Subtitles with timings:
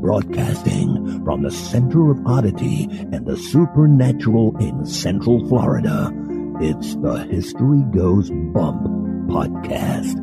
[0.00, 6.10] Broadcasting from the center of oddity and the supernatural in Central Florida,
[6.60, 8.82] it's the History Goes Bump
[9.28, 10.16] podcast.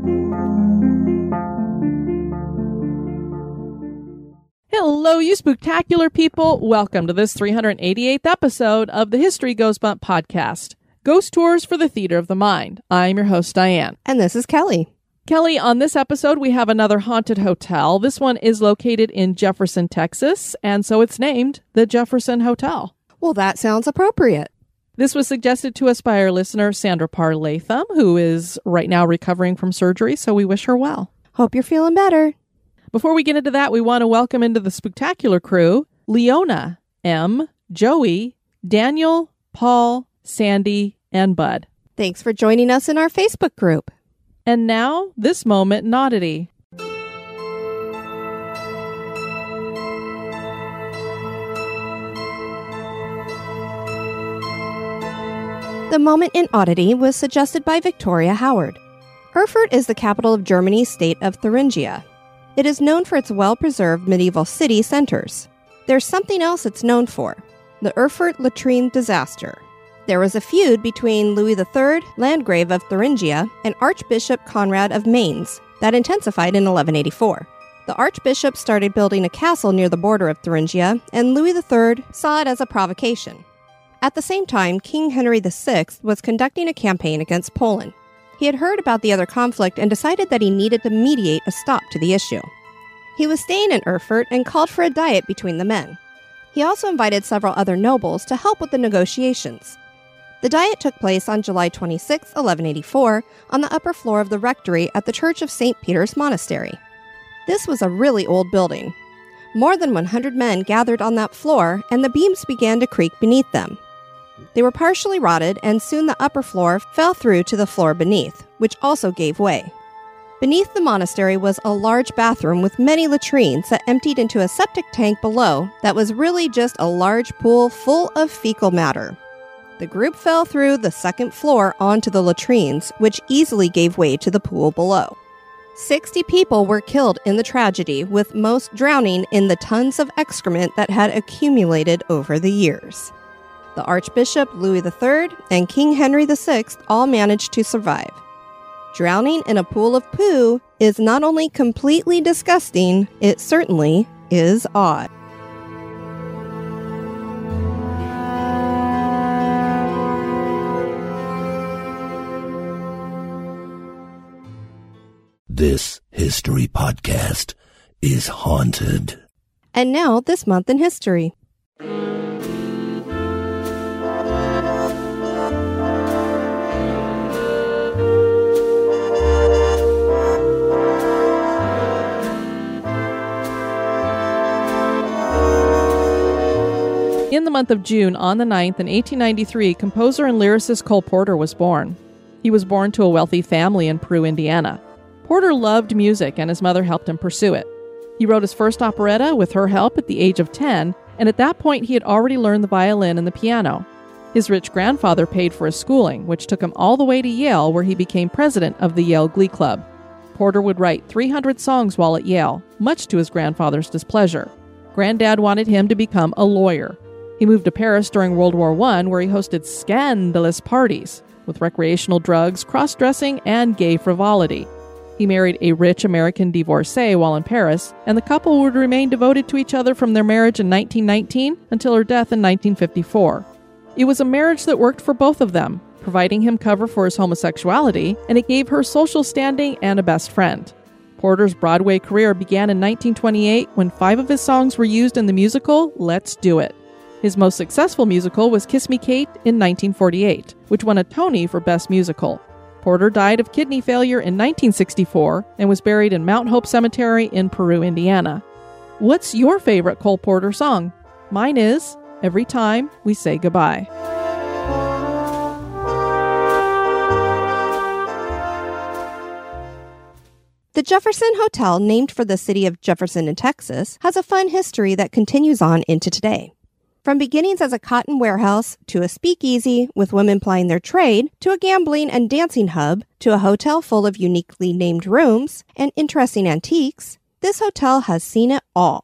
[4.67, 6.59] Hello, you spectacular people.
[6.59, 10.75] Welcome to this 388th episode of the History Goes Bump podcast.
[11.05, 12.81] Ghost Tours for the Theater of the Mind.
[12.89, 13.95] I'm your host, Diane.
[14.07, 14.91] And this is Kelly.
[15.27, 17.99] Kelly, on this episode, we have another haunted hotel.
[17.99, 22.95] This one is located in Jefferson, Texas, and so it's named the Jefferson Hotel.
[23.19, 24.51] Well, that sounds appropriate.
[24.95, 29.05] This was suggested to us by our listener, Sandra Parr Latham, who is right now
[29.05, 31.11] recovering from surgery, so we wish her well.
[31.33, 32.33] Hope you're feeling better.
[32.91, 37.47] Before we get into that, we want to welcome into the spectacular crew Leona, M,
[37.71, 41.65] Joey, Daniel, Paul, Sandy, and Bud.
[41.95, 43.89] Thanks for joining us in our Facebook group.
[44.45, 46.51] And now, this moment in oddity.
[55.89, 58.77] The moment in oddity was suggested by Victoria Howard.
[59.33, 62.03] Erfurt is the capital of Germany's state of Thuringia.
[62.57, 65.47] It is known for its well preserved medieval city centers.
[65.87, 67.37] There's something else it's known for
[67.81, 69.57] the Erfurt latrine disaster.
[70.07, 75.59] There was a feud between Louis III, Landgrave of Thuringia, and Archbishop Conrad of Mainz
[75.81, 77.47] that intensified in 1184.
[77.87, 82.41] The Archbishop started building a castle near the border of Thuringia, and Louis III saw
[82.41, 83.43] it as a provocation.
[84.01, 87.93] At the same time, King Henry VI was conducting a campaign against Poland.
[88.37, 91.51] He had heard about the other conflict and decided that he needed to mediate a
[91.51, 92.41] stop to the issue.
[93.17, 95.97] He was staying in Erfurt and called for a diet between the men.
[96.53, 99.77] He also invited several other nobles to help with the negotiations.
[100.45, 104.91] The diet took place on July 26, 1184, on the upper floor of the rectory
[104.93, 105.75] at the Church of St.
[105.81, 106.71] Peter's Monastery.
[107.47, 108.93] This was a really old building.
[109.55, 113.51] More than 100 men gathered on that floor, and the beams began to creak beneath
[113.53, 113.79] them.
[114.53, 118.45] They were partially rotted, and soon the upper floor fell through to the floor beneath,
[118.59, 119.73] which also gave way.
[120.41, 124.85] Beneath the monastery was a large bathroom with many latrines that emptied into a septic
[124.93, 129.17] tank below that was really just a large pool full of fecal matter.
[129.77, 134.31] The group fell through the second floor onto the latrines, which easily gave way to
[134.31, 135.17] the pool below.
[135.75, 140.73] 60 people were killed in the tragedy, with most drowning in the tons of excrement
[140.77, 143.11] that had accumulated over the years.
[143.75, 148.11] The Archbishop Louis III and King Henry VI all managed to survive.
[148.95, 155.09] Drowning in a pool of poo is not only completely disgusting, it certainly is odd.
[165.57, 167.53] This history podcast
[168.01, 169.23] is haunted.
[169.73, 171.33] And now, this month in history.
[187.31, 191.37] In the month of June, on the 9th, in 1893, composer and lyricist Cole Porter
[191.37, 191.95] was born.
[192.43, 194.81] He was born to a wealthy family in Peru, Indiana.
[195.25, 197.65] Porter loved music, and his mother helped him pursue it.
[198.19, 201.37] He wrote his first operetta with her help at the age of 10, and at
[201.37, 203.83] that point he had already learned the violin and the piano.
[204.35, 207.73] His rich grandfather paid for his schooling, which took him all the way to Yale,
[207.73, 209.83] where he became president of the Yale Glee Club.
[210.35, 214.51] Porter would write 300 songs while at Yale, much to his grandfather's displeasure.
[214.93, 216.97] Granddad wanted him to become a lawyer.
[217.39, 222.19] He moved to Paris during World War I, where he hosted scandalous parties with recreational
[222.19, 224.67] drugs, cross dressing, and gay frivolity.
[225.17, 229.47] He married a rich American divorcee while in Paris, and the couple would remain devoted
[229.47, 233.45] to each other from their marriage in 1919 until her death in 1954.
[233.95, 237.15] It was a marriage that worked for both of them, providing him cover for his
[237.15, 240.73] homosexuality, and it gave her social standing and a best friend.
[241.17, 245.33] Porter's Broadway career began in 1928 when five of his songs were used in the
[245.33, 246.75] musical Let's Do It.
[247.21, 251.59] His most successful musical was Kiss Me Kate in 1948, which won a Tony for
[251.59, 252.39] Best Musical.
[252.85, 257.49] Porter died of kidney failure in 1964 and was buried in Mount Hope Cemetery in
[257.49, 258.43] Peru, Indiana.
[258.99, 260.93] What's your favorite Cole Porter song?
[261.31, 263.87] Mine is Every Time We Say Goodbye.
[270.73, 274.93] The Jefferson Hotel, named for the city of Jefferson in Texas, has a fun history
[274.93, 276.54] that continues on into today.
[277.05, 281.51] From beginnings as a cotton warehouse to a speakeasy with women plying their trade to
[281.51, 286.47] a gambling and dancing hub to a hotel full of uniquely named rooms and interesting
[286.47, 289.03] antiques, this hotel has seen it all.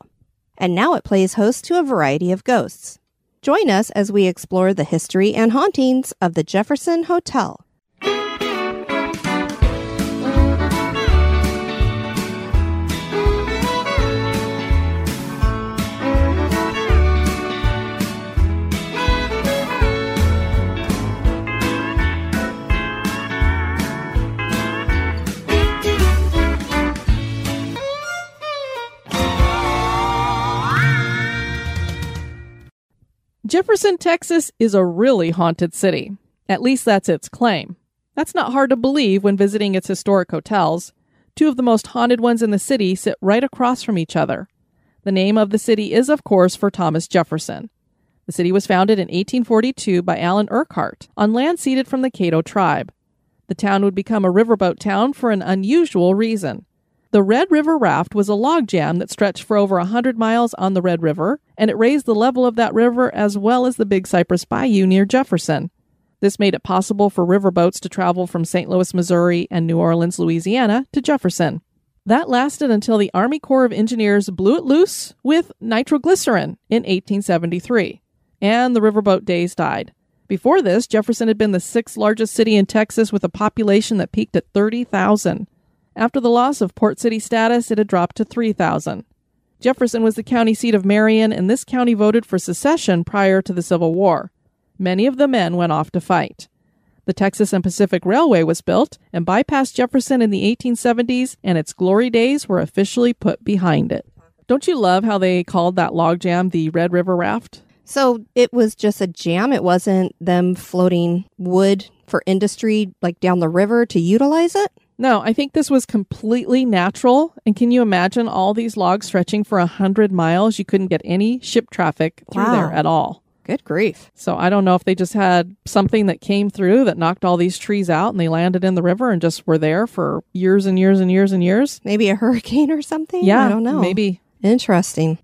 [0.58, 2.98] And now it plays host to a variety of ghosts.
[3.44, 7.64] Join us as we explore the history and hauntings of the Jefferson Hotel.
[33.52, 36.16] Jefferson, Texas is a really haunted city.
[36.48, 37.76] At least that's its claim.
[38.16, 40.94] That's not hard to believe when visiting its historic hotels.
[41.36, 44.48] Two of the most haunted ones in the city sit right across from each other.
[45.04, 47.70] The name of the city is, of course, for Thomas Jefferson.
[48.26, 52.42] The city was founded in 1842 by Allan Urquhart on land ceded from the Caddo
[52.42, 52.94] tribe.
[53.48, 56.66] The town would become a riverboat town for an unusual reason.
[57.12, 60.54] The Red River Raft was a log jam that stretched for over a 100 miles
[60.54, 63.76] on the Red River, and it raised the level of that river as well as
[63.76, 65.72] the Big Cypress Bayou near Jefferson.
[66.22, 68.70] This made it possible for riverboats to travel from St.
[68.70, 71.62] Louis, Missouri and New Orleans, Louisiana to Jefferson.
[72.06, 78.02] That lasted until the Army Corps of Engineers blew it loose with nitroglycerin in 1873,
[78.42, 79.94] and the riverboat days died.
[80.30, 84.14] Before this, Jefferson had been the sixth largest city in Texas with a population that
[84.14, 85.48] peaked at 30,000.
[86.02, 89.06] After the loss of port city status, it had dropped to 3,000.
[89.60, 93.54] Jefferson was the county seat of Marion, and this county voted for secession prior to
[93.54, 94.32] the Civil War.
[94.80, 96.48] Many of the men went off to fight.
[97.06, 101.72] The Texas and Pacific Railway was built and bypassed Jefferson in the 1870s, and its
[101.72, 104.08] glory days were officially put behind it.
[104.48, 107.62] Don't you love how they called that logjam the Red River Raft?
[107.86, 109.54] So it was just a jam.
[109.54, 114.72] It wasn't them floating wood for industry like down the river to utilize it?
[115.02, 117.34] No, I think this was completely natural.
[117.44, 120.60] And can you imagine all these logs stretching for a hundred miles?
[120.60, 122.52] You couldn't get any ship traffic through Wow.
[122.52, 123.24] there at all.
[123.44, 124.12] Good grief.
[124.14, 127.36] So I don't know if they just had something that came through that knocked all
[127.36, 130.68] these trees out and they landed in the river and just were there for years
[130.68, 131.82] and years and years and years.
[131.84, 133.24] Maybe a hurricane or something?
[133.24, 133.80] Yeah, I don't know.
[133.80, 134.22] Maybe.
[134.44, 135.18] Interesting.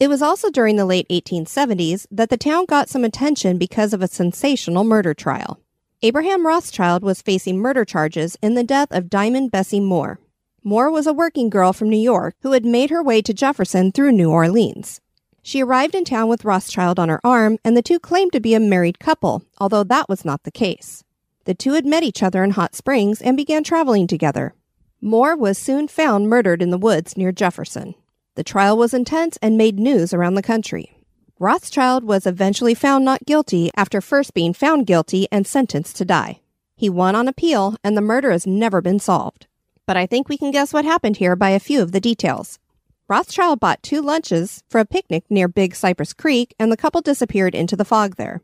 [0.00, 4.00] It was also during the late 1870s that the town got some attention because of
[4.00, 5.60] a sensational murder trial.
[6.02, 10.18] Abraham Rothschild was facing murder charges in the death of Diamond Bessie Moore.
[10.64, 13.92] Moore was a working girl from New York who had made her way to Jefferson
[13.92, 15.02] through New Orleans.
[15.42, 18.54] She arrived in town with Rothschild on her arm, and the two claimed to be
[18.54, 21.04] a married couple, although that was not the case.
[21.44, 24.54] The two had met each other in Hot Springs and began traveling together.
[25.02, 27.94] Moore was soon found murdered in the woods near Jefferson.
[28.36, 30.96] The trial was intense and made news around the country.
[31.42, 36.42] Rothschild was eventually found not guilty after first being found guilty and sentenced to die.
[36.76, 39.46] He won on appeal, and the murder has never been solved.
[39.86, 42.58] But I think we can guess what happened here by a few of the details.
[43.08, 47.54] Rothschild bought two lunches for a picnic near Big Cypress Creek, and the couple disappeared
[47.54, 48.42] into the fog there.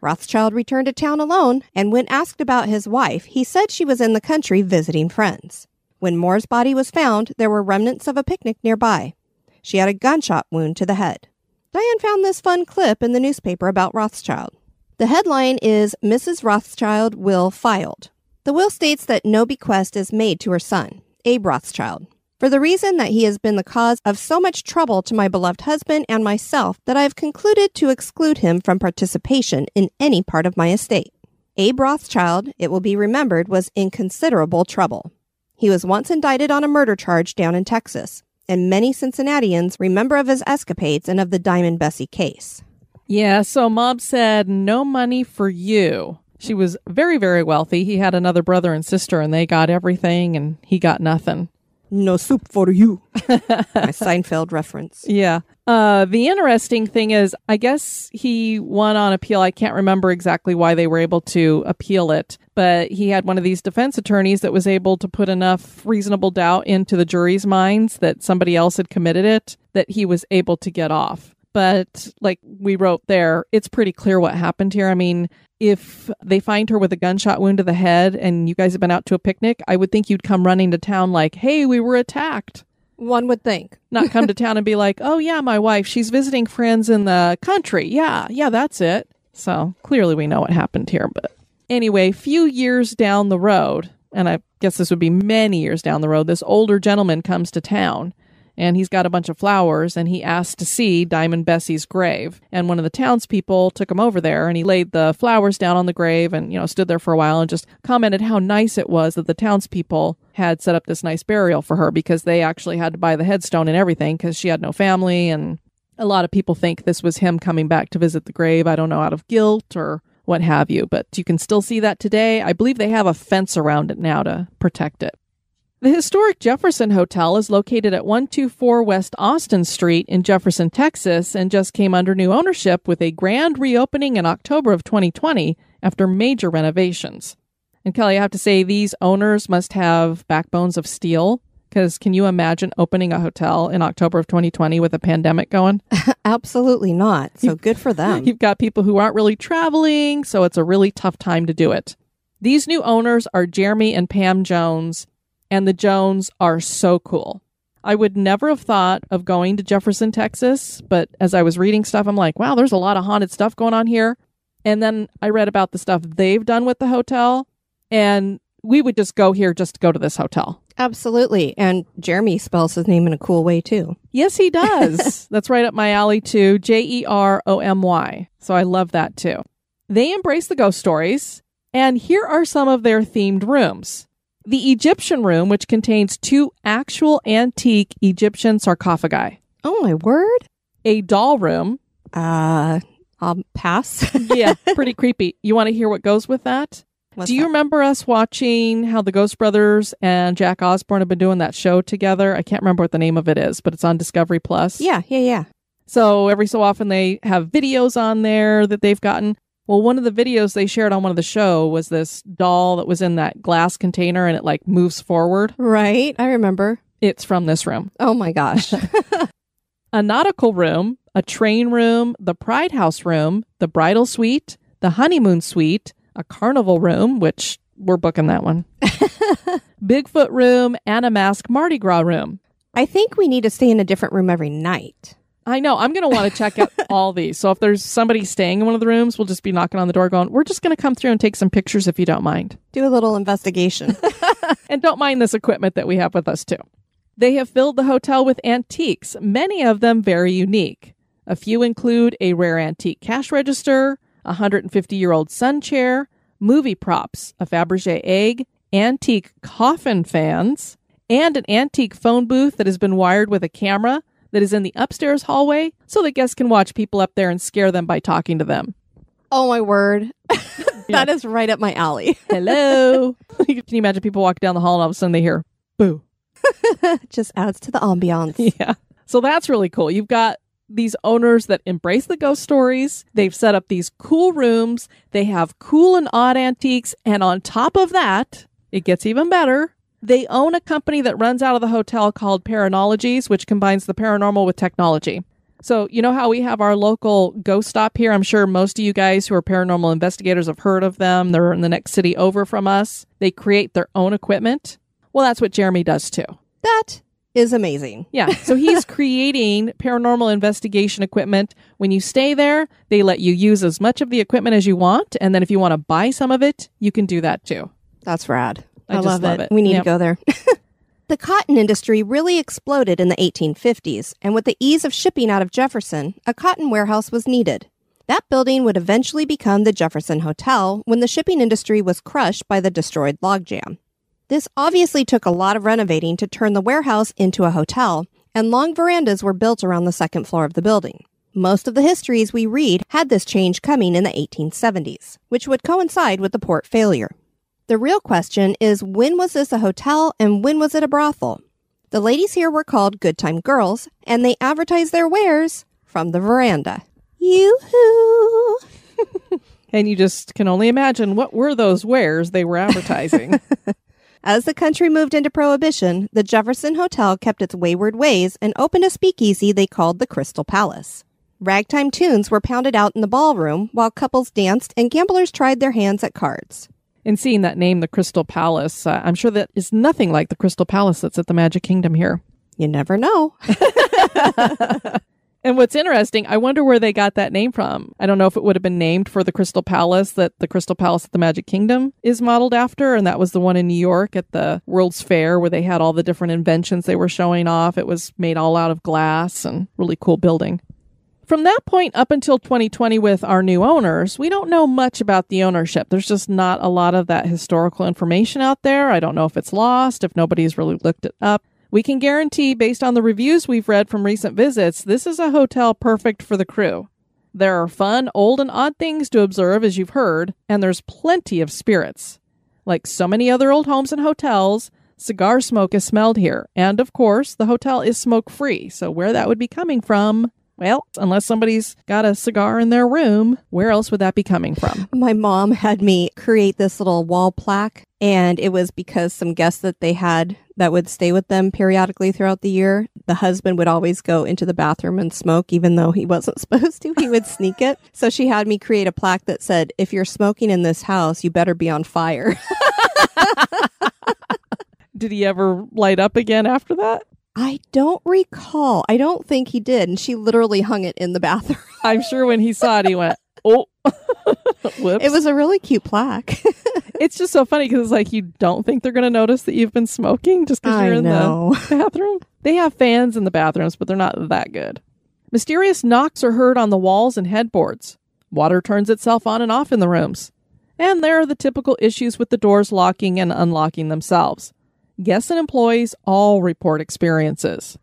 [0.00, 4.00] Rothschild returned to town alone, and when asked about his wife, he said she was
[4.00, 5.66] in the country visiting friends.
[5.98, 9.14] When Moore's body was found, there were remnants of a picnic nearby.
[9.62, 11.26] She had a gunshot wound to the head.
[11.76, 14.56] Diane found this fun clip in the newspaper about Rothschild.
[14.96, 16.42] The headline is Mrs.
[16.42, 18.08] Rothschild will filed.
[18.44, 22.06] The will states that no bequest is made to her son, Abe Rothschild,
[22.40, 25.28] for the reason that he has been the cause of so much trouble to my
[25.28, 30.22] beloved husband and myself that I have concluded to exclude him from participation in any
[30.22, 31.12] part of my estate.
[31.58, 35.12] Abe Rothschild, it will be remembered, was in considerable trouble.
[35.54, 40.16] He was once indicted on a murder charge down in Texas, and many Cincinnatians remember
[40.16, 42.62] of his escapades and of the Diamond Bessie case.
[43.06, 46.18] Yeah, so Mob said, no money for you.
[46.38, 47.84] She was very, very wealthy.
[47.84, 51.48] He had another brother and sister, and they got everything, and he got nothing.
[51.90, 53.02] No soup for you.
[53.28, 55.04] My Seinfeld reference.
[55.06, 55.40] Yeah.
[55.66, 59.40] Uh, the interesting thing is, I guess he won on appeal.
[59.40, 63.38] I can't remember exactly why they were able to appeal it, but he had one
[63.38, 67.46] of these defense attorneys that was able to put enough reasonable doubt into the jury's
[67.46, 71.34] minds that somebody else had committed it that he was able to get off.
[71.56, 74.90] But like we wrote there, it's pretty clear what happened here.
[74.90, 78.54] I mean, if they find her with a gunshot wound to the head and you
[78.54, 81.12] guys have been out to a picnic, I would think you'd come running to town
[81.12, 82.66] like, hey, we were attacked.
[82.96, 83.78] One would think.
[83.90, 87.06] Not come to town and be like, oh, yeah, my wife, she's visiting friends in
[87.06, 87.88] the country.
[87.88, 89.08] Yeah, yeah, that's it.
[89.32, 91.08] So clearly we know what happened here.
[91.14, 91.34] But
[91.70, 96.02] anyway, few years down the road, and I guess this would be many years down
[96.02, 98.12] the road, this older gentleman comes to town
[98.56, 102.40] and he's got a bunch of flowers and he asked to see Diamond Bessie's grave.
[102.50, 105.76] And one of the townspeople took him over there and he laid the flowers down
[105.76, 108.38] on the grave and, you know, stood there for a while and just commented how
[108.38, 112.22] nice it was that the townspeople had set up this nice burial for her because
[112.22, 115.28] they actually had to buy the headstone and everything because she had no family.
[115.28, 115.58] And
[115.98, 118.66] a lot of people think this was him coming back to visit the grave.
[118.66, 121.80] I don't know, out of guilt or what have you, but you can still see
[121.80, 122.42] that today.
[122.42, 125.14] I believe they have a fence around it now to protect it.
[125.86, 131.48] The historic Jefferson Hotel is located at 124 West Austin Street in Jefferson, Texas, and
[131.48, 136.50] just came under new ownership with a grand reopening in October of 2020 after major
[136.50, 137.36] renovations.
[137.84, 141.40] And Kelly, I have to say, these owners must have backbones of steel.
[141.68, 145.82] Because can you imagine opening a hotel in October of 2020 with a pandemic going?
[146.24, 147.38] Absolutely not.
[147.38, 148.24] So good for them.
[148.24, 151.70] You've got people who aren't really traveling, so it's a really tough time to do
[151.70, 151.94] it.
[152.40, 155.06] These new owners are Jeremy and Pam Jones,
[155.50, 157.42] and the Jones are so cool.
[157.84, 161.84] I would never have thought of going to Jefferson, Texas, but as I was reading
[161.84, 164.18] stuff, I'm like, wow, there's a lot of haunted stuff going on here.
[164.64, 167.46] And then I read about the stuff they've done with the hotel,
[167.90, 170.60] and we would just go here just to go to this hotel.
[170.78, 171.56] Absolutely.
[171.56, 173.96] And Jeremy spells his name in a cool way, too.
[174.10, 175.28] Yes, he does.
[175.30, 176.58] That's right up my alley, too.
[176.58, 178.28] J E R O M Y.
[178.40, 179.42] So I love that, too.
[179.88, 184.08] They embrace the ghost stories, and here are some of their themed rooms.
[184.46, 190.46] The Egyptian room, which contains two actual antique Egyptian sarcophagi, Oh, my word.
[190.84, 191.80] a doll room.
[192.12, 192.78] Uh,
[193.20, 194.08] I'll pass.
[194.36, 195.34] Yeah, pretty creepy.
[195.42, 196.84] You want to hear what goes with that?
[197.14, 197.46] What's Do you that?
[197.48, 201.80] remember us watching how the Ghost Brothers and Jack Osbourne have been doing that show
[201.80, 202.36] together?
[202.36, 204.80] I can't remember what the name of it is, but it's on Discovery Plus.
[204.80, 205.44] Yeah, yeah, yeah.
[205.86, 209.36] So every so often they have videos on there that they've gotten.
[209.66, 212.76] Well, one of the videos they shared on one of the show was this doll
[212.76, 215.54] that was in that glass container and it like moves forward.
[215.58, 216.14] Right.
[216.18, 216.80] I remember.
[217.00, 217.90] It's from this room.
[217.98, 218.72] Oh, my gosh.
[219.92, 225.40] A nautical room, a train room, the Pride House room, the bridal suite, the honeymoon
[225.40, 228.64] suite, a carnival room, which we're booking that one.
[229.82, 232.40] Bigfoot room and a mask Mardi Gras room.
[232.74, 235.14] I think we need to stay in a different room every night.
[235.46, 235.78] I know.
[235.78, 237.38] I'm going to want to check out all these.
[237.38, 239.86] So if there's somebody staying in one of the rooms, we'll just be knocking on
[239.86, 242.04] the door going, we're just going to come through and take some pictures if you
[242.04, 242.58] don't mind.
[242.72, 243.96] Do a little investigation.
[244.68, 246.56] And don't mind this equipment that we have with us too.
[247.16, 250.94] They have filled the hotel with antiques, many of them very unique.
[251.26, 256.08] A few include a rare antique cash register, a 150 year old sun chair,
[256.40, 260.76] movie props, a Fabergé egg, antique coffin fans,
[261.08, 264.02] and an antique phone booth that has been wired with a camera
[264.36, 267.40] that is in the upstairs hallway so that guests can watch people up there and
[267.40, 268.74] scare them by talking to them.
[269.32, 270.12] oh, my word.
[270.90, 272.18] that is right up my alley.
[272.28, 273.16] Hello.
[273.46, 275.42] Can you imagine people walk down the hall and all of a sudden they hear
[275.78, 276.02] boo?
[277.08, 278.52] Just adds to the ambiance.
[278.60, 278.74] Yeah.
[279.06, 279.90] So that's really cool.
[279.90, 280.36] You've got
[280.68, 283.06] these owners that embrace the ghost stories.
[283.14, 284.86] They've set up these cool rooms.
[285.12, 286.94] They have cool and odd antiques.
[287.06, 289.72] And on top of that, it gets even better.
[290.06, 293.94] They own a company that runs out of the hotel called Paranologies, which combines the
[293.94, 295.24] paranormal with technology.
[295.60, 298.12] So, you know how we have our local ghost stop here?
[298.12, 301.32] I'm sure most of you guys who are paranormal investigators have heard of them.
[301.32, 303.04] They're in the next city over from us.
[303.18, 304.78] They create their own equipment.
[305.12, 306.26] Well, that's what Jeremy does too.
[306.62, 307.02] That
[307.34, 308.06] is amazing.
[308.12, 308.28] Yeah.
[308.28, 311.52] So he's creating paranormal investigation equipment.
[311.78, 314.76] When you stay there, they let you use as much of the equipment as you
[314.76, 315.16] want.
[315.20, 317.72] And then if you want to buy some of it, you can do that too.
[318.04, 318.65] That's rad.
[318.88, 319.44] I I, just love, love it.
[319.44, 319.52] it.
[319.54, 319.82] We need Yep.
[319.84, 320.18] to go there.
[321.08, 325.42] the cotton industry really exploded in the 1850s, and with the ease of shipping out
[325.42, 327.68] of Jefferson, a cotton warehouse was needed.
[328.08, 332.60] That building would eventually become the Jefferson Hotel when the shipping industry was crushed by
[332.60, 333.78] the destroyed logjam.
[334.28, 338.50] This obviously took a lot of renovating to turn the warehouse into a hotel, and
[338.50, 341.04] long verandas were built around the second floor of the building.
[341.34, 345.62] Most of the histories we read had this change coming in the 1870s, which would
[345.62, 347.10] coincide with the port failure.
[347.68, 351.40] The real question is when was this a hotel and when was it a brothel?
[351.90, 356.20] The ladies here were called Good Time Girls, and they advertised their wares from the
[356.20, 356.82] veranda.
[357.18, 358.58] Yoo-hoo!
[359.72, 363.40] And you just can only imagine what were those wares they were advertising.
[364.24, 368.84] As the country moved into Prohibition, the Jefferson Hotel kept its wayward ways and opened
[368.84, 371.04] a speakeasy they called the Crystal Palace.
[371.40, 375.72] Ragtime tunes were pounded out in the ballroom while couples danced and gamblers tried their
[375.72, 376.68] hands at cards.
[377.06, 380.36] And seeing that name, the Crystal Palace, uh, I'm sure that is nothing like the
[380.36, 382.20] Crystal Palace that's at the Magic Kingdom here.
[382.58, 383.36] You never know.
[385.46, 387.92] And what's interesting, I wonder where they got that name from.
[388.00, 390.48] I don't know if it would have been named for the Crystal Palace that the
[390.48, 392.96] Crystal Palace at the Magic Kingdom is modeled after.
[392.96, 395.80] And that was the one in New York at the World's Fair where they had
[395.80, 397.78] all the different inventions they were showing off.
[397.78, 400.60] It was made all out of glass and really cool building.
[401.26, 405.28] From that point up until 2020 with our new owners, we don't know much about
[405.28, 405.88] the ownership.
[405.88, 408.90] There's just not a lot of that historical information out there.
[408.90, 411.44] I don't know if it's lost, if nobody's really looked it up.
[411.72, 415.32] We can guarantee, based on the reviews we've read from recent visits, this is a
[415.32, 416.88] hotel perfect for the crew.
[417.34, 421.40] There are fun, old, and odd things to observe, as you've heard, and there's plenty
[421.40, 422.20] of spirits.
[422.64, 426.48] Like so many other old homes and hotels, cigar smoke is smelled here.
[426.54, 430.30] And of course, the hotel is smoke free, so where that would be coming from,
[430.58, 434.54] well, unless somebody's got a cigar in their room, where else would that be coming
[434.54, 434.88] from?
[434.94, 439.60] My mom had me create this little wall plaque, and it was because some guests
[439.60, 443.68] that they had that would stay with them periodically throughout the year, the husband would
[443.68, 446.94] always go into the bathroom and smoke, even though he wasn't supposed to.
[446.98, 447.78] He would sneak it.
[447.92, 451.22] So she had me create a plaque that said, If you're smoking in this house,
[451.22, 452.38] you better be on fire.
[454.96, 457.02] Did he ever light up again after that?
[457.36, 458.84] I don't recall.
[458.88, 459.90] I don't think he did.
[459.90, 461.58] And she literally hung it in the bathroom.
[461.84, 463.66] I'm sure when he saw it, he went, oh,
[464.78, 465.04] whoops.
[465.04, 466.42] It was a really cute plaque.
[467.00, 469.54] it's just so funny because it's like you don't think they're going to notice that
[469.54, 471.54] you've been smoking just because you're in know.
[471.68, 472.20] the bathroom.
[472.40, 474.80] They have fans in the bathrooms, but they're not that good.
[475.30, 477.98] Mysterious knocks are heard on the walls and headboards.
[478.30, 480.32] Water turns itself on and off in the rooms.
[480.78, 484.52] And there are the typical issues with the doors locking and unlocking themselves.
[485.02, 487.76] Guests and employees all report experiences.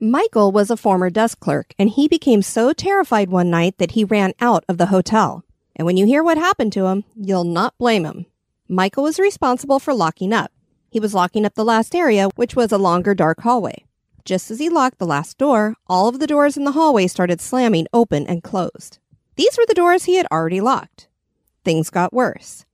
[0.00, 4.02] Michael was a former desk clerk, and he became so terrified one night that he
[4.02, 5.44] ran out of the hotel.
[5.76, 8.26] And when you hear what happened to him, you'll not blame him.
[8.68, 10.50] Michael was responsible for locking up.
[10.90, 13.84] He was locking up the last area, which was a longer dark hallway.
[14.24, 17.40] Just as he locked the last door, all of the doors in the hallway started
[17.40, 18.98] slamming open and closed.
[19.36, 21.06] These were the doors he had already locked.
[21.64, 22.64] Things got worse.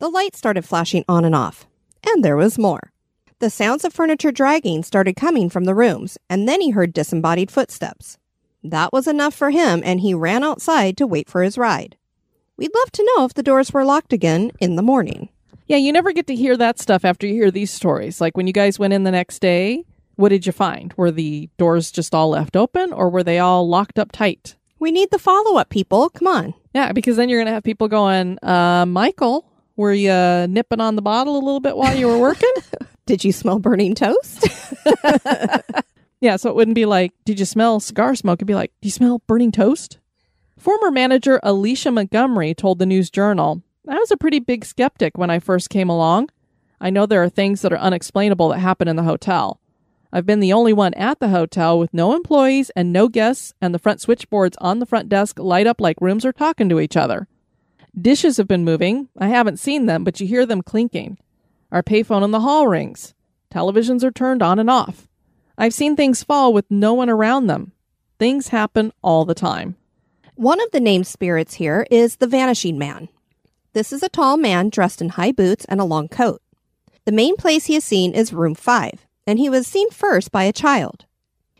[0.00, 1.66] The lights started flashing on and off,
[2.06, 2.92] and there was more.
[3.40, 7.52] The sounds of furniture dragging started coming from the rooms, and then he heard disembodied
[7.52, 8.18] footsteps.
[8.64, 11.96] That was enough for him, and he ran outside to wait for his ride.
[12.56, 15.28] We'd love to know if the doors were locked again in the morning.
[15.68, 18.20] Yeah, you never get to hear that stuff after you hear these stories.
[18.20, 19.84] Like when you guys went in the next day,
[20.16, 20.92] what did you find?
[20.96, 24.56] Were the doors just all left open or were they all locked up tight?
[24.80, 26.08] We need the follow up, people.
[26.10, 26.54] Come on.
[26.74, 29.46] Yeah, because then you're going to have people going, uh, Michael,
[29.76, 32.52] were you nipping on the bottle a little bit while you were working?
[33.08, 34.46] Did you smell burning toast?
[36.20, 38.36] yeah, so it wouldn't be like, did you smell cigar smoke?
[38.36, 39.96] It'd be like, do you smell burning toast?
[40.58, 45.30] Former manager Alicia Montgomery told the News Journal, I was a pretty big skeptic when
[45.30, 46.28] I first came along.
[46.82, 49.58] I know there are things that are unexplainable that happen in the hotel.
[50.12, 53.74] I've been the only one at the hotel with no employees and no guests, and
[53.74, 56.94] the front switchboards on the front desk light up like rooms are talking to each
[56.94, 57.26] other.
[57.98, 59.08] Dishes have been moving.
[59.16, 61.16] I haven't seen them, but you hear them clinking.
[61.70, 63.14] Our payphone in the hall rings.
[63.52, 65.08] Televisions are turned on and off.
[65.56, 67.72] I've seen things fall with no one around them.
[68.18, 69.76] Things happen all the time.
[70.34, 73.08] One of the named spirits here is the Vanishing Man.
[73.72, 76.40] This is a tall man dressed in high boots and a long coat.
[77.04, 80.44] The main place he is seen is room 5, and he was seen first by
[80.44, 81.06] a child.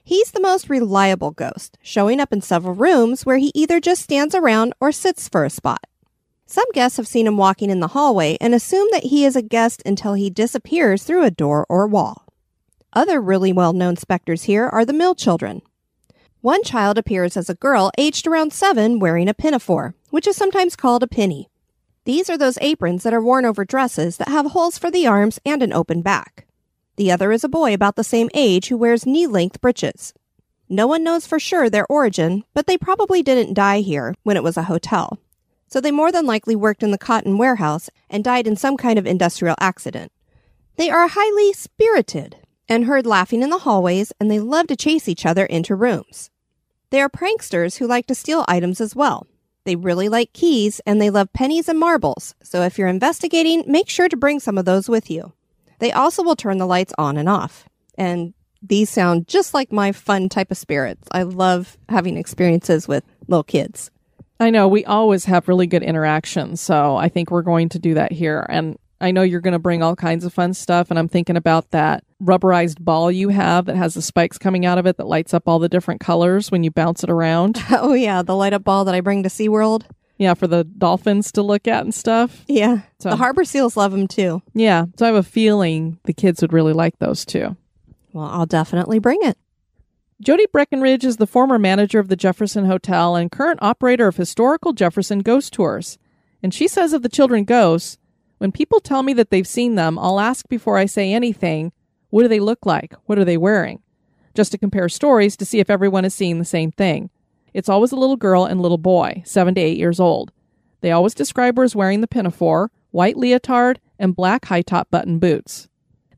[0.04, 4.34] He's the most reliable ghost, showing up in several rooms where he either just stands
[4.34, 5.87] around or sits for a spot.
[6.50, 9.42] Some guests have seen him walking in the hallway and assume that he is a
[9.42, 12.24] guest until he disappears through a door or wall.
[12.94, 15.60] Other really well known specters here are the mill children.
[16.40, 20.74] One child appears as a girl aged around seven wearing a pinafore, which is sometimes
[20.74, 21.50] called a pinny.
[22.06, 25.38] These are those aprons that are worn over dresses that have holes for the arms
[25.44, 26.46] and an open back.
[26.96, 30.14] The other is a boy about the same age who wears knee length breeches.
[30.66, 34.42] No one knows for sure their origin, but they probably didn't die here when it
[34.42, 35.18] was a hotel
[35.68, 38.98] so they more than likely worked in the cotton warehouse and died in some kind
[38.98, 40.10] of industrial accident.
[40.76, 42.36] They are highly spirited
[42.68, 46.30] and heard laughing in the hallways, and they love to chase each other into rooms.
[46.90, 49.26] They are pranksters who like to steal items as well.
[49.64, 53.88] They really like keys and they love pennies and marbles, so if you're investigating, make
[53.88, 55.32] sure to bring some of those with you.
[55.78, 57.68] They also will turn the lights on and off.
[57.96, 61.06] And these sound just like my fun type of spirits.
[61.12, 63.90] I love having experiences with little kids.
[64.40, 67.94] I know we always have really good interactions, so I think we're going to do
[67.94, 68.46] that here.
[68.48, 71.36] And I know you're going to bring all kinds of fun stuff, and I'm thinking
[71.36, 75.06] about that rubberized ball you have that has the spikes coming out of it that
[75.06, 77.62] lights up all the different colors when you bounce it around.
[77.70, 79.84] Oh, yeah, the light up ball that I bring to SeaWorld.
[80.18, 82.44] Yeah, for the dolphins to look at and stuff.
[82.48, 82.80] Yeah.
[82.98, 84.42] So- the harbor seals love them too.
[84.52, 87.56] Yeah, so I have a feeling the kids would really like those too.
[88.12, 89.38] Well, I'll definitely bring it.
[90.20, 94.72] Jody Breckenridge is the former manager of the Jefferson Hotel and current operator of historical
[94.72, 95.96] Jefferson ghost tours.
[96.42, 97.98] And she says of the children ghosts,
[98.38, 101.70] when people tell me that they've seen them, I'll ask before I say anything,
[102.10, 102.94] what do they look like?
[103.06, 103.80] What are they wearing?
[104.34, 107.10] Just to compare stories to see if everyone is seeing the same thing.
[107.54, 110.32] It's always a little girl and little boy, seven to eight years old.
[110.80, 115.20] They always describe her as wearing the pinafore, white leotard, and black high top button
[115.20, 115.68] boots.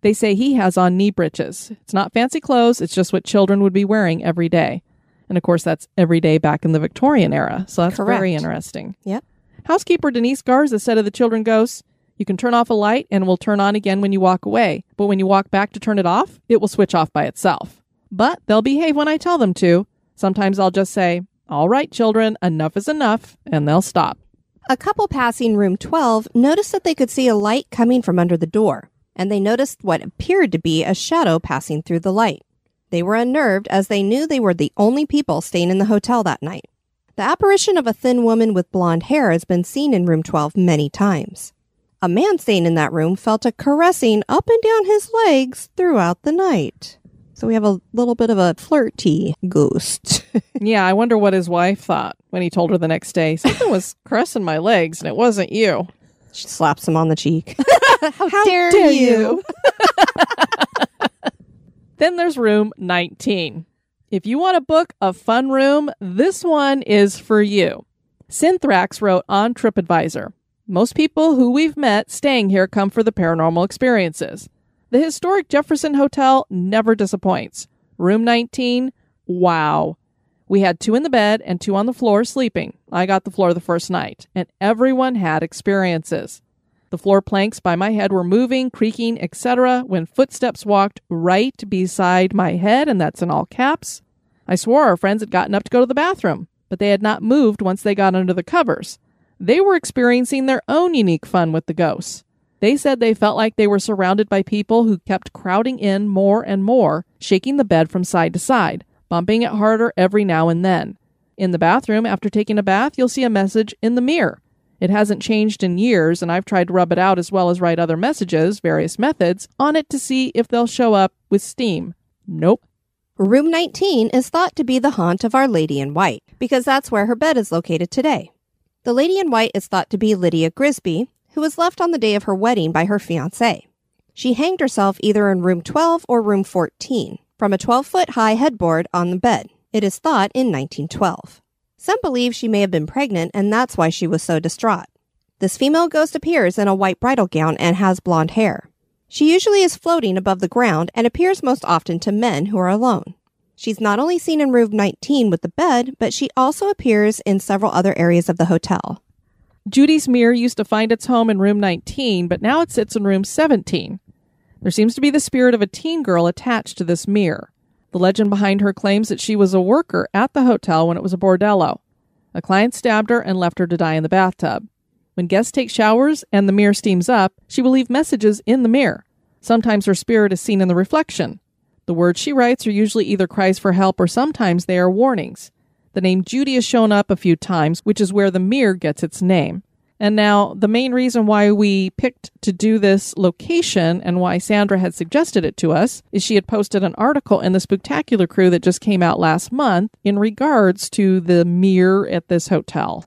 [0.02, 1.70] They say he has on knee breeches.
[1.82, 4.82] It's not fancy clothes, it's just what children would be wearing every day.
[5.28, 7.64] And of course, that's every day back in the Victorian era.
[7.68, 8.96] So that's very interesting.
[9.04, 9.24] Yep.
[9.64, 11.82] Housekeeper Denise Garza said of the children ghosts,
[12.16, 14.44] you can turn off a light and it will turn on again when you walk
[14.44, 14.84] away.
[14.96, 17.80] But when you walk back to turn it off, it will switch off by itself.
[18.10, 19.86] But they'll behave when I tell them to.
[20.16, 24.18] Sometimes I'll just say, All right, children, enough is enough, and they'll stop.
[24.68, 28.36] A couple passing room 12 noticed that they could see a light coming from under
[28.36, 32.42] the door, and they noticed what appeared to be a shadow passing through the light.
[32.90, 36.22] They were unnerved as they knew they were the only people staying in the hotel
[36.24, 36.66] that night.
[37.16, 40.56] The apparition of a thin woman with blonde hair has been seen in room 12
[40.56, 41.52] many times.
[42.02, 46.22] A man staying in that room felt a caressing up and down his legs throughout
[46.22, 46.98] the night.
[47.34, 50.24] So we have a little bit of a flirty ghost.
[50.62, 53.36] Yeah, I wonder what his wife thought when he told her the next day.
[53.36, 55.88] Something was caressing my legs and it wasn't you.
[56.32, 57.56] She slaps him on the cheek.
[58.00, 59.42] How, dare, dare you?
[62.00, 63.66] Then there's room 19.
[64.10, 67.84] If you want to book a fun room, this one is for you.
[68.26, 70.32] Synthrax wrote on TripAdvisor
[70.66, 74.48] Most people who we've met staying here come for the paranormal experiences.
[74.88, 77.68] The historic Jefferson Hotel never disappoints.
[77.98, 78.94] Room 19,
[79.26, 79.98] wow.
[80.50, 82.76] We had two in the bed and two on the floor sleeping.
[82.90, 86.42] I got the floor the first night, and everyone had experiences.
[86.90, 92.34] The floor planks by my head were moving, creaking, etc., when footsteps walked right beside
[92.34, 94.02] my head, and that's in all caps.
[94.48, 97.00] I swore our friends had gotten up to go to the bathroom, but they had
[97.00, 98.98] not moved once they got under the covers.
[99.38, 102.24] They were experiencing their own unique fun with the ghosts.
[102.58, 106.42] They said they felt like they were surrounded by people who kept crowding in more
[106.42, 110.64] and more, shaking the bed from side to side, bumping it harder every now and
[110.64, 110.96] then.
[111.36, 114.40] In the bathroom, after taking a bath, you'll see a message in the mirror.
[114.80, 117.60] It hasn't changed in years, and I've tried to rub it out as well as
[117.60, 121.94] write other messages, various methods, on it to see if they'll show up with steam.
[122.26, 122.64] Nope.
[123.18, 126.90] Room 19 is thought to be the haunt of Our Lady in White because that's
[126.90, 128.30] where her bed is located today.
[128.84, 131.98] The Lady in White is thought to be Lydia Grisby, who was left on the
[131.98, 133.66] day of her wedding by her fiancé.
[134.14, 138.34] She hanged herself either in room 12 or room 14 from a 12 foot high
[138.34, 139.48] headboard on the bed.
[139.72, 141.40] It is thought in 1912.
[141.78, 144.84] Some believe she may have been pregnant and that's why she was so distraught.
[145.38, 148.68] This female ghost appears in a white bridal gown and has blonde hair.
[149.08, 152.68] She usually is floating above the ground and appears most often to men who are
[152.68, 153.14] alone.
[153.56, 157.40] She's not only seen in room 19 with the bed, but she also appears in
[157.40, 159.02] several other areas of the hotel.
[159.66, 163.04] Judy's mirror used to find its home in room 19, but now it sits in
[163.04, 163.98] room 17.
[164.62, 167.52] There seems to be the spirit of a teen girl attached to this mirror.
[167.92, 171.02] The legend behind her claims that she was a worker at the hotel when it
[171.02, 171.80] was a bordello.
[172.34, 174.68] A client stabbed her and left her to die in the bathtub.
[175.14, 178.68] When guests take showers and the mirror steams up, she will leave messages in the
[178.68, 179.04] mirror.
[179.40, 181.40] Sometimes her spirit is seen in the reflection.
[181.86, 185.50] The words she writes are usually either cries for help or sometimes they are warnings.
[185.94, 189.02] The name Judy has shown up a few times, which is where the mirror gets
[189.02, 189.64] its name.
[190.00, 194.78] And now, the main reason why we picked to do this location and why Sandra
[194.78, 198.48] had suggested it to us is she had posted an article in the Spooktacular Crew
[198.48, 203.04] that just came out last month in regards to the mirror at this hotel.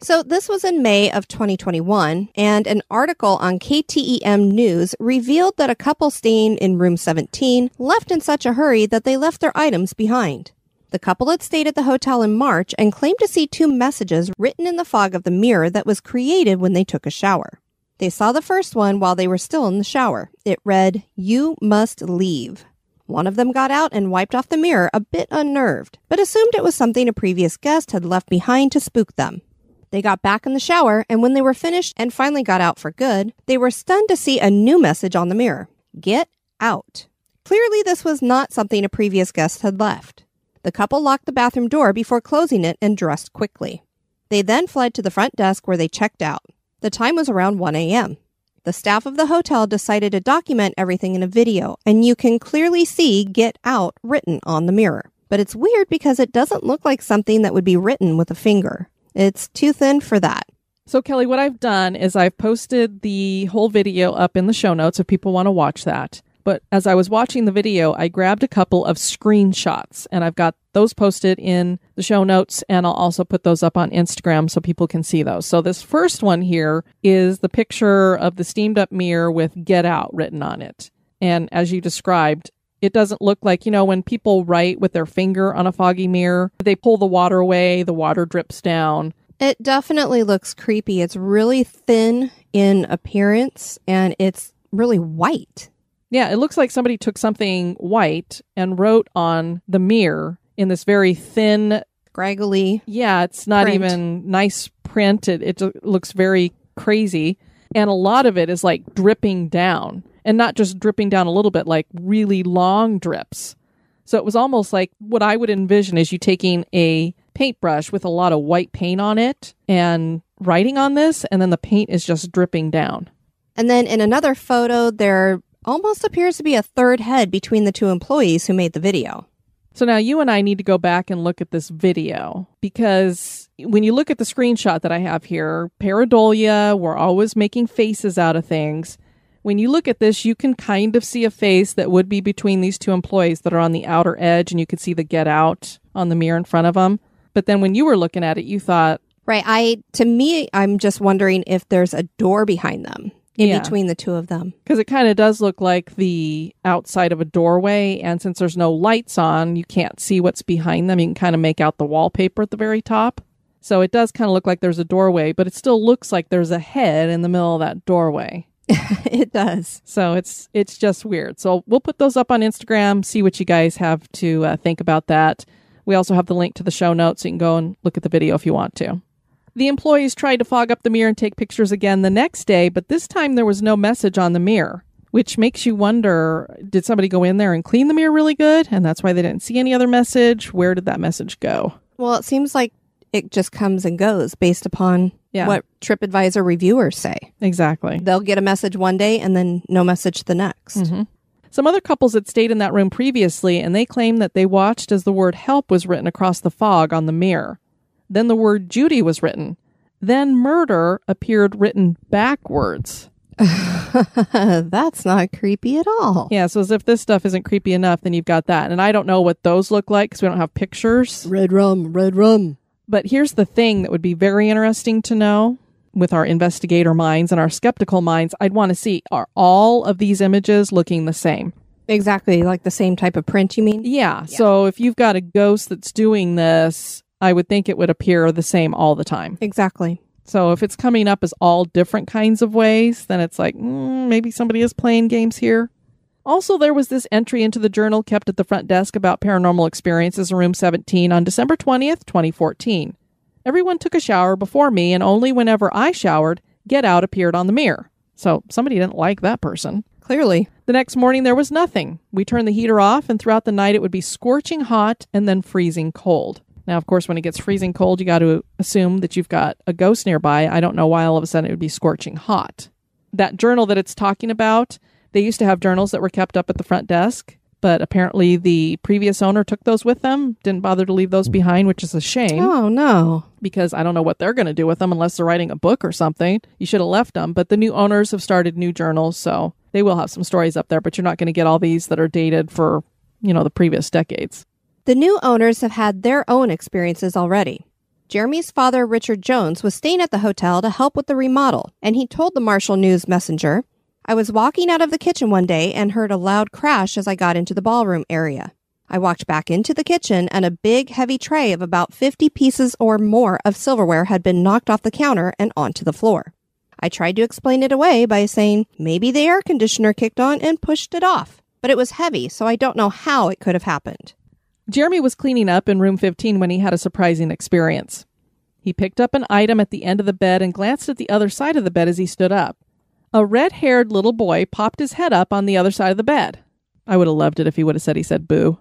[0.00, 5.70] So, this was in May of 2021, and an article on KTEM News revealed that
[5.70, 9.56] a couple staying in room 17 left in such a hurry that they left their
[9.56, 10.50] items behind.
[10.94, 14.30] The couple had stayed at the hotel in March and claimed to see two messages
[14.38, 17.58] written in the fog of the mirror that was created when they took a shower.
[17.98, 20.30] They saw the first one while they were still in the shower.
[20.44, 22.64] It read, You must leave.
[23.06, 26.54] One of them got out and wiped off the mirror, a bit unnerved, but assumed
[26.54, 29.42] it was something a previous guest had left behind to spook them.
[29.90, 32.78] They got back in the shower, and when they were finished and finally got out
[32.78, 35.68] for good, they were stunned to see a new message on the mirror
[36.00, 36.28] Get
[36.60, 37.08] out.
[37.44, 40.23] Clearly, this was not something a previous guest had left.
[40.64, 43.82] The couple locked the bathroom door before closing it and dressed quickly.
[44.30, 46.40] They then fled to the front desk where they checked out.
[46.80, 48.16] The time was around 1 a.m.
[48.64, 52.38] The staff of the hotel decided to document everything in a video, and you can
[52.38, 55.10] clearly see Get Out written on the mirror.
[55.28, 58.34] But it's weird because it doesn't look like something that would be written with a
[58.34, 58.88] finger.
[59.14, 60.44] It's too thin for that.
[60.86, 64.72] So, Kelly, what I've done is I've posted the whole video up in the show
[64.72, 66.22] notes if people want to watch that.
[66.44, 70.34] But as I was watching the video, I grabbed a couple of screenshots and I've
[70.34, 74.50] got those posted in the show notes and I'll also put those up on Instagram
[74.50, 75.46] so people can see those.
[75.46, 79.86] So this first one here is the picture of the steamed up mirror with get
[79.86, 80.90] out written on it.
[81.20, 82.50] And as you described,
[82.82, 86.06] it doesn't look like, you know, when people write with their finger on a foggy
[86.06, 89.14] mirror, they pull the water away, the water drips down.
[89.40, 91.00] It definitely looks creepy.
[91.00, 95.70] It's really thin in appearance and it's really white.
[96.14, 100.84] Yeah, it looks like somebody took something white and wrote on the mirror in this
[100.84, 102.82] very thin, Scraggly.
[102.86, 103.74] yeah, it's not Print.
[103.74, 105.26] even nice print.
[105.26, 107.36] It, it looks very crazy.
[107.74, 111.32] And a lot of it is like dripping down and not just dripping down a
[111.32, 113.56] little bit, like really long drips.
[114.04, 118.04] So it was almost like what I would envision is you taking a paintbrush with
[118.04, 121.90] a lot of white paint on it and writing on this, and then the paint
[121.90, 123.10] is just dripping down.
[123.56, 127.72] And then in another photo, there almost appears to be a third head between the
[127.72, 129.26] two employees who made the video.
[129.74, 133.48] So now you and I need to go back and look at this video because
[133.58, 138.16] when you look at the screenshot that I have here, pareidolia, we're always making faces
[138.16, 138.98] out of things.
[139.42, 142.20] When you look at this, you can kind of see a face that would be
[142.20, 145.02] between these two employees that are on the outer edge, and you can see the
[145.02, 146.98] get out on the mirror in front of them.
[147.34, 149.42] But then when you were looking at it, you thought, Right.
[149.46, 153.58] I, to me, I'm just wondering if there's a door behind them in Yeah.
[153.60, 154.54] between the two of them.
[154.62, 158.56] because it kind of does look like the outside of a doorway, and since there's
[158.56, 160.98] no lights on, you can't see what's behind them.
[161.00, 163.20] You can kind of make out the wallpaper at the very top.
[163.60, 166.28] So it does kind of look like there's a doorway, but it still looks like
[166.28, 168.46] there's a head in the middle of that doorway.
[168.68, 169.82] it does.
[169.84, 171.38] So it's it's just weird.
[171.40, 173.04] So we'll put those up on Instagram.
[173.04, 175.44] See what you guys have to uh, think about that.
[175.86, 177.22] We also have the link to the show notes.
[177.22, 179.00] So you can go and look at the video if you want to.
[179.56, 182.68] The employees tried to fog up the mirror and take pictures again the next day,
[182.68, 186.84] but this time there was no message on the mirror, which makes you wonder did
[186.84, 188.68] somebody go in there and clean the mirror really good?
[188.70, 190.52] And that's why they didn't see any other message?
[190.52, 191.74] Where did that message go?
[191.98, 192.72] Well, it seems like
[193.12, 195.46] it just comes and goes based upon Yeah.
[195.46, 197.16] what TripAdvisor reviewers say.
[197.40, 198.00] Exactly.
[198.02, 200.78] They'll get a message one day and then no message the next.
[200.78, 201.02] Mm-hmm.
[201.52, 204.90] Some other couples had stayed in that room previously, and they claimed that they watched
[204.90, 207.60] as the word help was written across the fog on the mirror.
[208.14, 209.56] Then the word Judy was written.
[210.00, 213.10] Then murder appeared written backwards.
[213.36, 216.28] That's not creepy at all.
[216.30, 218.70] Yeah, so as if this stuff isn't creepy enough, then you've got that.
[218.70, 221.26] And I don't know what those look like because we don't have pictures.
[221.26, 222.56] Red rum, red rum.
[222.86, 225.58] But here's the thing that would be very interesting to know
[225.92, 228.34] with our investigator minds and our skeptical minds.
[228.40, 231.52] I'd want to see are all of these images looking the same?
[231.88, 233.82] Exactly, like the same type of print, you mean?
[233.84, 234.24] Yeah.
[234.24, 238.30] So if you've got a ghost that's doing this, I would think it would appear
[238.32, 239.38] the same all the time.
[239.40, 240.00] Exactly.
[240.24, 244.08] So if it's coming up as all different kinds of ways, then it's like mm,
[244.08, 245.70] maybe somebody is playing games here.
[246.26, 249.68] Also, there was this entry into the journal kept at the front desk about paranormal
[249.68, 252.96] experiences in room 17 on December 20th, 2014.
[253.44, 257.46] Everyone took a shower before me, and only whenever I showered, Get Out appeared on
[257.46, 257.90] the mirror.
[258.14, 259.84] So somebody didn't like that person.
[260.00, 260.48] Clearly.
[260.64, 261.98] The next morning, there was nothing.
[262.10, 265.28] We turned the heater off, and throughout the night, it would be scorching hot and
[265.28, 266.40] then freezing cold.
[266.66, 269.56] Now, of course, when it gets freezing cold, you got to assume that you've got
[269.66, 270.48] a ghost nearby.
[270.48, 272.68] I don't know why all of a sudden it would be scorching hot.
[273.12, 274.78] That journal that it's talking about,
[275.12, 278.36] they used to have journals that were kept up at the front desk, but apparently
[278.36, 281.32] the previous owner took those with them, didn't bother to leave those hmm.
[281.32, 283.24] behind, which is a shame Oh, no.
[283.40, 285.56] because I don't know what they're going to do with them unless they're writing a
[285.56, 286.40] book or something.
[286.58, 287.32] You should have left them.
[287.32, 290.68] But the new owners have started new journals, so they will have some stories up
[290.68, 292.82] there, but you're not going to get all these that are dated for,
[293.22, 294.44] you know, the previous decades.
[294.86, 297.64] The new owners have had their own experiences already.
[298.06, 301.96] Jeremy's father, Richard Jones, was staying at the hotel to help with the remodel, and
[301.96, 303.64] he told the Marshall News Messenger,
[304.04, 307.08] I was walking out of the kitchen one day and heard a loud crash as
[307.08, 308.52] I got into the ballroom area.
[308.90, 312.76] I walked back into the kitchen and a big, heavy tray of about 50 pieces
[312.78, 316.34] or more of silverware had been knocked off the counter and onto the floor.
[316.78, 320.60] I tried to explain it away by saying maybe the air conditioner kicked on and
[320.60, 323.62] pushed it off, but it was heavy, so I don't know how it could have
[323.62, 324.12] happened.
[324.68, 328.06] Jeremy was cleaning up in room 15 when he had a surprising experience.
[328.58, 331.08] He picked up an item at the end of the bed and glanced at the
[331.10, 332.56] other side of the bed as he stood up.
[333.12, 336.02] A red haired little boy popped his head up on the other side of the
[336.02, 336.42] bed.
[336.86, 338.58] I would have loved it if he would have said he said boo.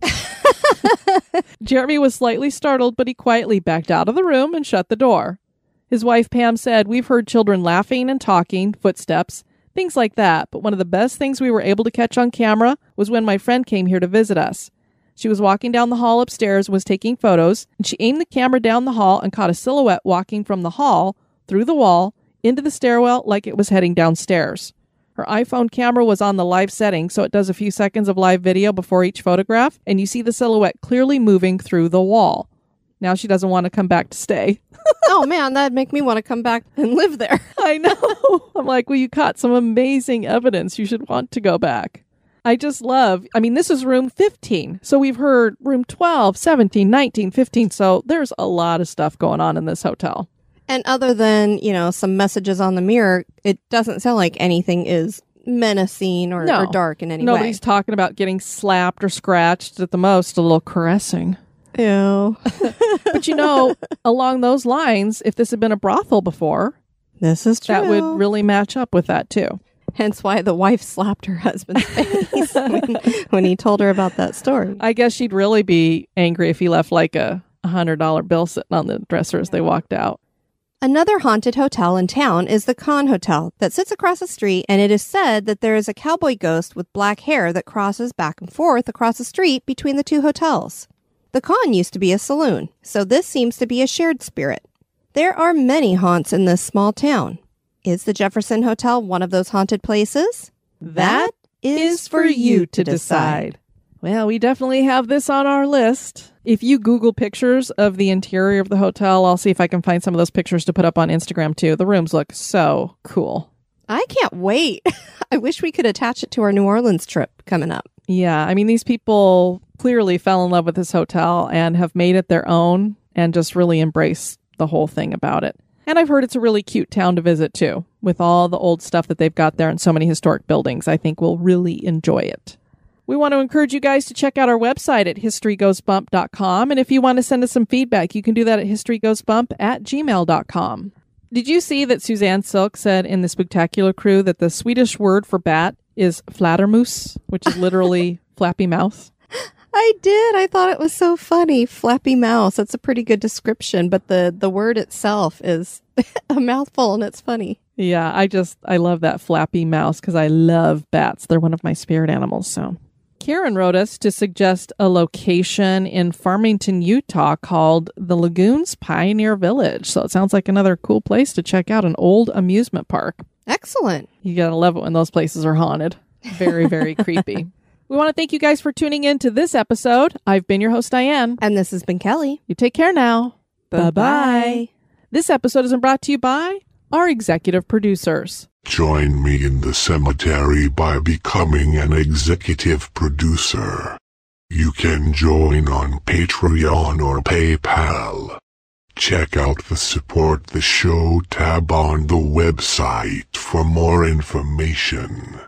[1.62, 4.96] Jeremy was slightly startled, but he quietly backed out of the room and shut the
[4.96, 5.40] door.
[5.88, 9.42] His wife Pam said, We've heard children laughing and talking, footsteps,
[9.74, 12.30] things like that, but one of the best things we were able to catch on
[12.30, 14.70] camera was when my friend came here to visit us.
[15.20, 18.58] She was walking down the hall upstairs, was taking photos, and she aimed the camera
[18.58, 21.14] down the hall and caught a silhouette walking from the hall,
[21.46, 24.72] through the wall, into the stairwell like it was heading downstairs.
[25.12, 28.16] Her iPhone camera was on the live setting, so it does a few seconds of
[28.16, 32.48] live video before each photograph, and you see the silhouette clearly moving through the wall.
[32.98, 34.62] Now she doesn't want to come back to stay.
[35.08, 37.42] oh man, that'd make me want to come back and live there.
[37.58, 38.50] I know.
[38.56, 40.78] I'm like, well, you caught some amazing evidence.
[40.78, 42.04] You should want to go back.
[42.44, 44.80] I just love, I mean, this is room 15.
[44.82, 47.70] So we've heard room 12, 17, 19, 15.
[47.70, 50.28] So there's a lot of stuff going on in this hotel.
[50.68, 54.86] And other than, you know, some messages on the mirror, it doesn't sound like anything
[54.86, 56.62] is menacing or, No.
[56.64, 57.40] or dark in any Nobody's way.
[57.40, 61.36] Nobody's talking about getting slapped or scratched at the most, a little caressing.
[61.78, 62.36] Ew.
[63.04, 63.74] But you know,
[64.04, 66.74] along those lines, if this had been a brothel before,
[67.20, 67.74] this is true.
[67.74, 69.60] that would really match up with that too.
[69.94, 72.96] Hence why the wife slapped her husband's face when,
[73.30, 74.76] when he told her about that story.
[74.80, 78.76] I guess she'd really be angry if he left like a hundred dollar bill sitting
[78.76, 80.20] on the dresser as they walked out.
[80.82, 84.80] Another haunted hotel in town is the Con Hotel that sits across the street, and
[84.80, 88.40] it is said that there is a cowboy ghost with black hair that crosses back
[88.40, 90.88] and forth across the street between the two hotels.
[91.32, 94.64] The Con used to be a saloon, so this seems to be a shared spirit.
[95.12, 97.38] There are many haunts in this small town.
[97.82, 100.50] Is the Jefferson Hotel one of those haunted places?
[100.82, 101.30] That
[101.62, 103.58] is for you to decide.
[104.02, 106.30] Well, we definitely have this on our list.
[106.44, 109.80] If you Google pictures of the interior of the hotel, I'll see if I can
[109.80, 111.74] find some of those pictures to put up on Instagram too.
[111.74, 113.50] The rooms look so cool.
[113.88, 114.86] I can't wait.
[115.32, 117.88] I wish we could attach it to our New Orleans trip coming up.
[118.06, 122.16] Yeah, I mean, these people clearly fell in love with this hotel and have made
[122.16, 125.56] it their own and just really embrace the whole thing about it.
[125.90, 128.80] And I've heard it's a really cute town to visit too, with all the old
[128.80, 130.86] stuff that they've got there and so many historic buildings.
[130.86, 132.56] I think we'll really enjoy it.
[133.08, 136.70] We want to encourage you guys to check out our website at historygoesbump.com.
[136.70, 139.50] And if you want to send us some feedback, you can do that at historygoesbump
[139.58, 140.92] at gmail.com.
[141.32, 145.26] Did you see that Suzanne Silk said in the Spectacular Crew that the Swedish word
[145.26, 149.10] for bat is fladdermus, which is literally flappy mouth?
[149.72, 150.34] I did.
[150.36, 151.64] I thought it was so funny.
[151.66, 152.56] Flappy mouse.
[152.56, 155.82] That's a pretty good description, but the the word itself is
[156.30, 157.60] a mouthful and it's funny.
[157.76, 161.26] Yeah, I just I love that flappy mouse because I love bats.
[161.26, 162.46] They're one of my spirit animals.
[162.48, 162.76] So,
[163.20, 169.86] Karen wrote us to suggest a location in Farmington, Utah called the Lagoons Pioneer Village.
[169.86, 173.16] So it sounds like another cool place to check out an old amusement park.
[173.46, 174.08] Excellent.
[174.22, 175.96] You gotta love it when those places are haunted.
[176.34, 177.46] Very, very creepy.
[177.90, 180.16] We want to thank you guys for tuning in to this episode.
[180.24, 181.36] I've been your host, Diane.
[181.42, 182.40] And this has been Kelly.
[182.46, 183.34] You take care now.
[183.70, 184.68] Bye-bye.
[185.10, 186.60] This episode is brought to you by
[186.92, 188.46] our executive producers.
[188.64, 193.98] Join me in the cemetery by becoming an executive producer.
[194.48, 198.38] You can join on Patreon or PayPal.
[198.94, 205.40] Check out the Support the Show tab on the website for more information.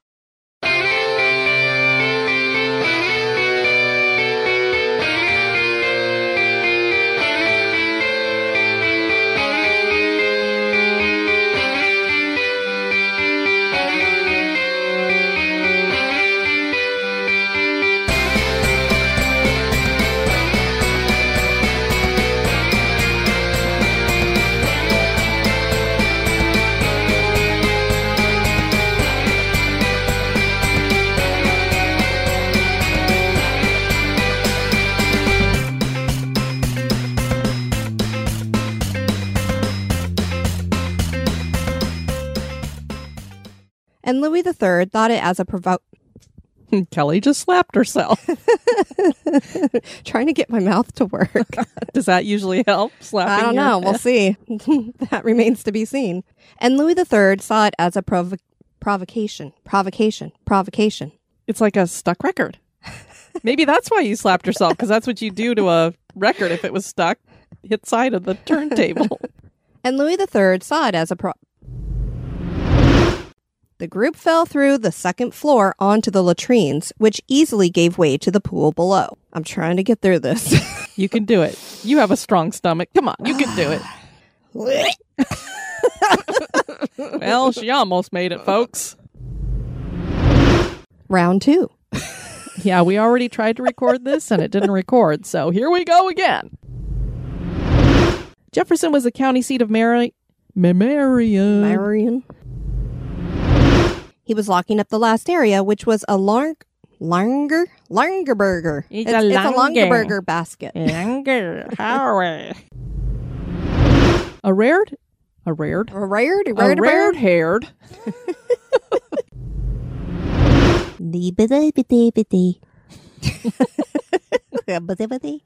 [44.13, 45.79] And Louis III thought it as a provo
[46.91, 48.23] Kelly just slapped herself.
[50.05, 51.31] trying to get my mouth to work.
[51.95, 52.93] Does that usually help?
[53.01, 53.79] Slapping I don't know.
[53.79, 54.37] We'll see.
[55.09, 56.25] that remains to be seen.
[56.59, 58.37] And Louis III saw it as a provo-
[58.81, 61.13] provocation, provocation, provocation.
[61.47, 62.59] It's like a stuck record.
[63.43, 66.67] Maybe that's why you slapped yourself because that's what you do to a record if
[66.67, 67.17] it was stuck.
[67.63, 69.19] Hit side of the turntable.
[69.83, 71.33] And Louis III saw it as a pro.
[73.83, 78.31] The group fell through the second floor onto the latrines, which easily gave way to
[78.31, 79.19] the pool below.
[79.33, 80.55] I'm trying to get through this.
[80.97, 81.59] you can do it.
[81.83, 82.91] You have a strong stomach.
[82.95, 83.83] Come on, you can do it.
[86.97, 88.95] Well, she almost made it, folks.
[91.09, 91.69] Round two.
[92.59, 96.09] Yeah, we already tried to record this and it didn't record, so here we go
[96.09, 96.57] again.
[98.53, 100.15] Jefferson was the county seat of Mary.
[100.55, 101.63] Marion.
[101.63, 102.23] Marion.
[104.33, 106.63] He was locking up the last area, which was a larg,
[106.99, 108.87] langer, langer burger.
[108.89, 109.75] It's it's, a it's a langer.
[109.75, 110.75] langer burger basket.
[110.75, 112.57] Younger Howard.
[114.43, 114.97] A rared,
[115.45, 117.69] a rared, A rared, a rared, rared haired.